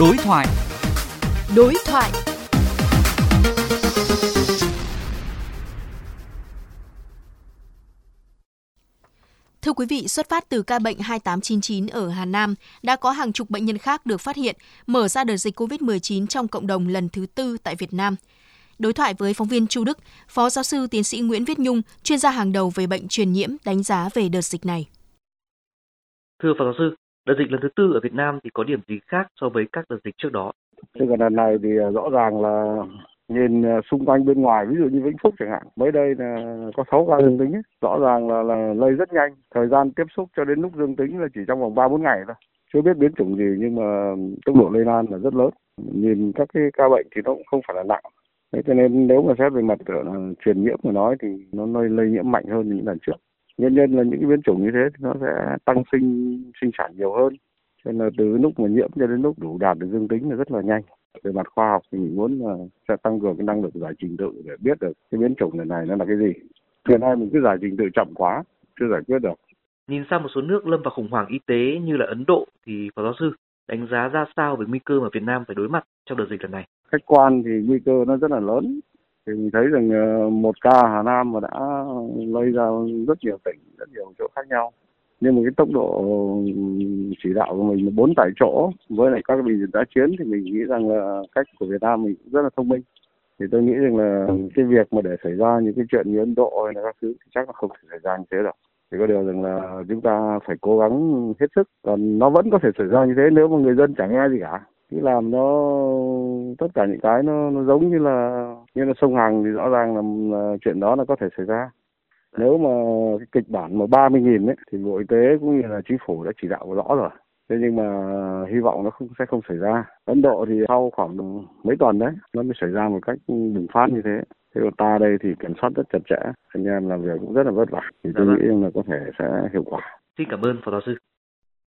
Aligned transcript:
Đối 0.00 0.16
thoại. 0.16 0.46
Đối 1.56 1.74
thoại. 1.86 2.10
Thưa 9.62 9.72
quý 9.72 9.86
vị, 9.88 10.08
xuất 10.08 10.28
phát 10.28 10.48
từ 10.48 10.62
ca 10.62 10.78
bệnh 10.78 10.98
2899 10.98 11.86
ở 11.86 12.08
Hà 12.08 12.24
Nam, 12.24 12.54
đã 12.82 12.96
có 12.96 13.10
hàng 13.10 13.32
chục 13.32 13.50
bệnh 13.50 13.64
nhân 13.64 13.78
khác 13.78 14.06
được 14.06 14.20
phát 14.20 14.36
hiện, 14.36 14.56
mở 14.86 15.08
ra 15.08 15.24
đợt 15.24 15.36
dịch 15.36 15.60
COVID-19 15.60 16.26
trong 16.26 16.48
cộng 16.48 16.66
đồng 16.66 16.88
lần 16.88 17.08
thứ 17.08 17.26
tư 17.34 17.56
tại 17.62 17.76
Việt 17.76 17.92
Nam. 17.92 18.16
Đối 18.78 18.92
thoại 18.92 19.14
với 19.18 19.34
phóng 19.34 19.48
viên 19.48 19.66
Chu 19.66 19.84
Đức, 19.84 19.98
Phó 20.28 20.50
giáo 20.50 20.64
sư 20.64 20.86
tiến 20.86 21.04
sĩ 21.04 21.20
Nguyễn 21.20 21.44
Viết 21.44 21.58
Nhung, 21.58 21.82
chuyên 22.02 22.18
gia 22.18 22.30
hàng 22.30 22.52
đầu 22.52 22.72
về 22.74 22.86
bệnh 22.86 23.08
truyền 23.08 23.32
nhiễm 23.32 23.50
đánh 23.64 23.82
giá 23.82 24.08
về 24.14 24.28
đợt 24.28 24.42
dịch 24.42 24.66
này. 24.66 24.88
Thưa 26.42 26.52
Phó 26.58 26.64
giáo 26.64 26.74
sư, 26.78 26.94
đợt 27.26 27.34
dịch 27.38 27.52
lần 27.52 27.60
thứ 27.62 27.68
tư 27.76 27.92
ở 27.92 28.00
Việt 28.02 28.14
Nam 28.14 28.38
thì 28.44 28.50
có 28.54 28.64
điểm 28.64 28.80
gì 28.88 28.98
khác 29.06 29.26
so 29.40 29.48
với 29.48 29.64
các 29.72 29.84
đợt 29.90 29.98
dịch 30.04 30.14
trước 30.18 30.32
đó? 30.32 30.52
Thế 30.98 31.06
còn 31.08 31.20
lần 31.20 31.36
này 31.36 31.56
thì 31.62 31.68
à, 31.78 31.90
rõ 31.90 32.08
ràng 32.12 32.42
là 32.42 32.76
nhìn 33.28 33.62
à, 33.62 33.80
xung 33.90 34.04
quanh 34.04 34.24
bên 34.24 34.40
ngoài 34.40 34.66
ví 34.66 34.76
dụ 34.78 34.84
như 34.84 35.00
Vĩnh 35.00 35.16
Phúc 35.22 35.34
chẳng 35.38 35.50
hạn 35.50 35.62
mới 35.76 35.92
đây 35.92 36.14
là 36.18 36.56
có 36.76 36.84
6 36.90 37.06
ca 37.10 37.20
dương 37.22 37.38
tính 37.38 37.52
ấy. 37.52 37.62
rõ 37.80 37.98
ràng 37.98 38.28
là, 38.28 38.42
là 38.42 38.74
lây 38.74 38.92
rất 38.92 39.12
nhanh 39.12 39.34
thời 39.54 39.68
gian 39.68 39.90
tiếp 39.90 40.04
xúc 40.16 40.28
cho 40.36 40.44
đến 40.44 40.60
lúc 40.60 40.72
dương 40.76 40.96
tính 40.96 41.20
là 41.20 41.26
chỉ 41.34 41.40
trong 41.48 41.60
vòng 41.60 41.74
ba 41.74 41.88
bốn 41.88 42.02
ngày 42.02 42.20
thôi 42.26 42.34
chưa 42.72 42.82
biết 42.82 42.96
biến 42.96 43.12
chủng 43.14 43.36
gì 43.36 43.44
nhưng 43.58 43.74
mà 43.74 44.14
tốc 44.46 44.56
độ 44.56 44.70
lây 44.72 44.84
lan 44.84 45.06
là 45.10 45.18
rất 45.18 45.34
lớn 45.34 45.50
nhìn 45.76 46.32
các 46.32 46.48
cái 46.54 46.62
ca 46.72 46.88
bệnh 46.88 47.06
thì 47.14 47.22
nó 47.24 47.34
cũng 47.34 47.46
không 47.50 47.60
phải 47.66 47.76
là 47.76 47.82
nặng 47.82 48.02
thế 48.52 48.62
cho 48.66 48.74
nên 48.74 49.06
nếu 49.06 49.22
mà 49.22 49.34
xét 49.38 49.52
về 49.52 49.62
mặt 49.62 49.78
là 49.86 50.02
truyền 50.44 50.64
nhiễm 50.64 50.78
mà 50.82 50.92
nói 50.92 51.16
thì 51.22 51.28
nó 51.52 51.66
lây, 51.66 51.88
lây 51.88 52.06
nhiễm 52.06 52.30
mạnh 52.30 52.44
hơn 52.48 52.68
những 52.68 52.86
lần 52.86 52.98
trước 53.06 53.16
nguyên 53.60 53.74
nhân 53.74 53.92
là 53.92 54.02
những 54.02 54.20
cái 54.20 54.28
biến 54.28 54.42
chủng 54.42 54.62
như 54.62 54.70
thế 54.72 54.88
thì 54.90 54.98
nó 55.00 55.14
sẽ 55.20 55.56
tăng 55.64 55.82
sinh 55.92 56.02
sinh 56.60 56.70
sản 56.78 56.92
nhiều 56.96 57.12
hơn. 57.12 57.34
Cho 57.84 57.92
nên 57.92 57.98
là 57.98 58.10
từ 58.18 58.36
lúc 58.36 58.60
mà 58.60 58.68
nhiễm 58.68 58.90
cho 58.96 59.06
đến 59.06 59.22
lúc 59.22 59.38
đủ 59.38 59.58
đạt 59.58 59.78
được 59.78 59.86
dương 59.92 60.08
tính 60.08 60.30
là 60.30 60.36
rất 60.36 60.50
là 60.52 60.60
nhanh. 60.60 60.82
Về 61.22 61.32
mặt 61.32 61.46
khoa 61.54 61.70
học 61.70 61.82
thì 61.92 61.98
mình 61.98 62.16
muốn 62.16 62.38
là 62.38 62.54
sẽ 62.88 62.96
tăng 63.02 63.20
cường 63.20 63.36
cái 63.36 63.44
năng 63.44 63.62
lực 63.62 63.74
giải 63.74 63.92
trình 63.98 64.16
tự 64.16 64.32
để 64.44 64.52
biết 64.60 64.80
được 64.80 64.92
cái 65.10 65.20
biến 65.20 65.34
chủng 65.34 65.56
này 65.56 65.66
này 65.66 65.86
nó 65.86 65.96
là 65.96 66.04
cái 66.04 66.16
gì. 66.16 66.32
Hiện 66.88 67.00
nay 67.00 67.16
mình 67.16 67.30
cứ 67.32 67.40
giải 67.44 67.56
trình 67.60 67.76
tự 67.76 67.84
chậm 67.94 68.08
quá 68.14 68.42
chưa 68.80 68.86
giải 68.90 69.00
quyết 69.06 69.18
được. 69.18 69.34
Nhìn 69.88 70.02
sang 70.10 70.22
một 70.22 70.28
số 70.34 70.40
nước 70.40 70.66
lâm 70.66 70.82
vào 70.82 70.92
khủng 70.96 71.10
hoảng 71.10 71.26
y 71.28 71.38
tế 71.46 71.78
như 71.84 71.96
là 71.96 72.06
Ấn 72.06 72.24
Độ 72.26 72.46
thì 72.66 72.88
phó 72.96 73.02
giáo 73.02 73.12
sư 73.20 73.32
đánh 73.68 73.86
giá 73.90 74.08
ra 74.08 74.24
sao 74.36 74.56
về 74.56 74.66
nguy 74.68 74.78
cơ 74.78 75.00
mà 75.00 75.08
Việt 75.12 75.22
Nam 75.22 75.44
phải 75.46 75.54
đối 75.54 75.68
mặt 75.68 75.84
trong 76.06 76.18
đợt 76.18 76.26
dịch 76.30 76.42
lần 76.42 76.50
này? 76.50 76.66
Khách 76.92 77.06
quan 77.06 77.42
thì 77.42 77.50
nguy 77.66 77.78
cơ 77.84 78.04
nó 78.06 78.16
rất 78.16 78.30
là 78.30 78.40
lớn 78.40 78.80
thì 79.30 79.36
mình 79.36 79.50
thấy 79.52 79.66
rằng 79.66 79.90
ờ, 79.90 80.30
một 80.30 80.60
ca 80.60 80.88
Hà 80.88 81.02
Nam 81.02 81.32
mà 81.32 81.40
đã 81.40 81.84
lây 82.16 82.50
ra 82.50 82.68
rất 83.08 83.18
nhiều 83.22 83.36
tỉnh 83.44 83.58
rất 83.78 83.88
nhiều 83.92 84.12
chỗ 84.18 84.26
khác 84.36 84.48
nhau. 84.48 84.72
Nhưng 85.20 85.36
mà 85.36 85.42
cái 85.44 85.52
tốc 85.56 85.68
độ 85.72 86.04
chỉ 87.22 87.34
đạo 87.34 87.54
của 87.56 87.62
mình 87.62 87.84
là 87.84 87.90
bốn 87.96 88.12
tại 88.16 88.30
chỗ 88.36 88.70
với 88.88 89.10
lại 89.10 89.20
các 89.24 89.36
bệnh 89.36 89.60
viện 89.60 89.70
đã 89.72 89.84
chiến 89.94 90.10
thì 90.18 90.24
mình 90.24 90.44
nghĩ 90.44 90.64
rằng 90.64 90.88
là 90.88 91.22
cách 91.34 91.46
của 91.58 91.66
Việt 91.66 91.80
Nam 91.82 92.02
mình 92.02 92.14
cũng 92.24 92.32
rất 92.32 92.42
là 92.42 92.50
thông 92.56 92.68
minh. 92.68 92.82
Thì 93.40 93.46
tôi 93.50 93.62
nghĩ 93.62 93.72
rằng 93.72 93.96
là 93.96 94.26
cái 94.54 94.64
việc 94.64 94.92
mà 94.92 95.02
để 95.02 95.16
xảy 95.24 95.32
ra 95.32 95.60
những 95.60 95.74
cái 95.74 95.84
chuyện 95.90 96.12
như 96.12 96.18
Ấn 96.18 96.34
Độ 96.34 96.62
hay 96.64 96.74
là 96.74 96.82
các 96.84 96.96
thứ 97.02 97.08
thì 97.12 97.30
chắc 97.34 97.46
là 97.46 97.52
không 97.52 97.70
thể 97.70 97.88
xảy 97.90 97.98
ra 98.02 98.16
như 98.16 98.24
thế 98.30 98.38
đâu. 98.42 98.52
Thì 98.92 98.98
có 98.98 99.06
điều 99.06 99.24
rằng 99.24 99.42
là 99.42 99.82
chúng 99.88 100.00
ta 100.00 100.38
phải 100.46 100.56
cố 100.60 100.78
gắng 100.78 101.34
hết 101.40 101.46
sức. 101.56 101.68
Còn 101.82 102.18
nó 102.18 102.30
vẫn 102.30 102.50
có 102.50 102.58
thể 102.62 102.68
xảy 102.78 102.86
ra 102.86 103.04
như 103.04 103.14
thế 103.16 103.22
nếu 103.32 103.48
mà 103.48 103.58
người 103.58 103.74
dân 103.74 103.94
chẳng 103.94 104.12
nghe 104.12 104.28
gì 104.28 104.38
cả. 104.40 104.60
Cứ 104.90 105.00
làm 105.00 105.30
nó 105.30 105.70
tất 106.58 106.66
cả 106.74 106.86
những 106.86 107.00
cái 107.00 107.22
nó, 107.22 107.50
nó 107.50 107.64
giống 107.64 107.90
như 107.90 107.98
là 107.98 108.49
như 108.74 108.84
là 108.84 108.92
sông 109.00 109.16
Hằng 109.16 109.44
thì 109.44 109.50
rõ 109.50 109.68
ràng 109.68 109.96
là, 109.96 110.02
là 110.38 110.56
chuyện 110.64 110.80
đó 110.80 110.96
là 110.96 111.04
có 111.04 111.16
thể 111.20 111.28
xảy 111.36 111.46
ra 111.46 111.70
nếu 112.38 112.58
mà 112.58 112.70
cái 113.18 113.26
kịch 113.32 113.48
bản 113.48 113.78
mà 113.78 113.86
30 113.86 114.20
nghìn 114.20 114.46
ấy 114.46 114.56
thì 114.72 114.78
Bộ 114.78 114.98
Y 114.98 115.04
tế 115.08 115.38
cũng 115.40 115.60
như 115.60 115.68
là 115.68 115.80
chính 115.88 115.98
phủ 116.06 116.24
đã 116.24 116.32
chỉ 116.42 116.48
đạo 116.48 116.74
rõ 116.74 116.96
rồi. 116.96 117.10
Thế 117.48 117.56
nhưng 117.60 117.76
mà 117.76 117.84
hy 118.52 118.60
vọng 118.60 118.84
nó 118.84 118.90
không 118.90 119.08
sẽ 119.18 119.26
không 119.26 119.40
xảy 119.48 119.56
ra. 119.56 119.84
Ấn 120.04 120.22
Độ 120.22 120.44
thì 120.48 120.60
sau 120.68 120.90
khoảng 120.96 121.16
mấy 121.64 121.76
tuần 121.76 121.98
đấy 121.98 122.12
nó 122.34 122.42
mới 122.42 122.52
xảy 122.60 122.70
ra 122.70 122.88
một 122.88 122.98
cách 123.06 123.18
bùng 123.28 123.66
phát 123.72 123.86
như 123.90 124.02
thế. 124.04 124.22
Thế 124.54 124.60
còn 124.64 124.74
ta 124.74 124.98
đây 124.98 125.16
thì 125.20 125.34
kiểm 125.38 125.52
soát 125.60 125.70
rất 125.76 125.82
chặt 125.92 125.98
chẽ, 126.10 126.32
anh 126.48 126.64
em 126.64 126.88
làm 126.88 127.02
việc 127.02 127.12
cũng 127.20 127.34
rất 127.34 127.46
là 127.46 127.52
vất 127.52 127.70
vả. 127.70 127.90
Thì 128.04 128.10
tôi 128.14 128.26
dạ 128.26 128.32
nghĩ 128.32 128.48
vâng. 128.48 128.64
là 128.64 128.70
có 128.74 128.82
thể 128.86 128.98
sẽ 129.18 129.48
hiệu 129.52 129.64
quả. 129.66 129.80
Xin 130.18 130.26
cảm 130.30 130.42
ơn 130.42 130.56
Phó 130.64 130.70
Giáo 130.72 130.80
sư. 130.86 130.94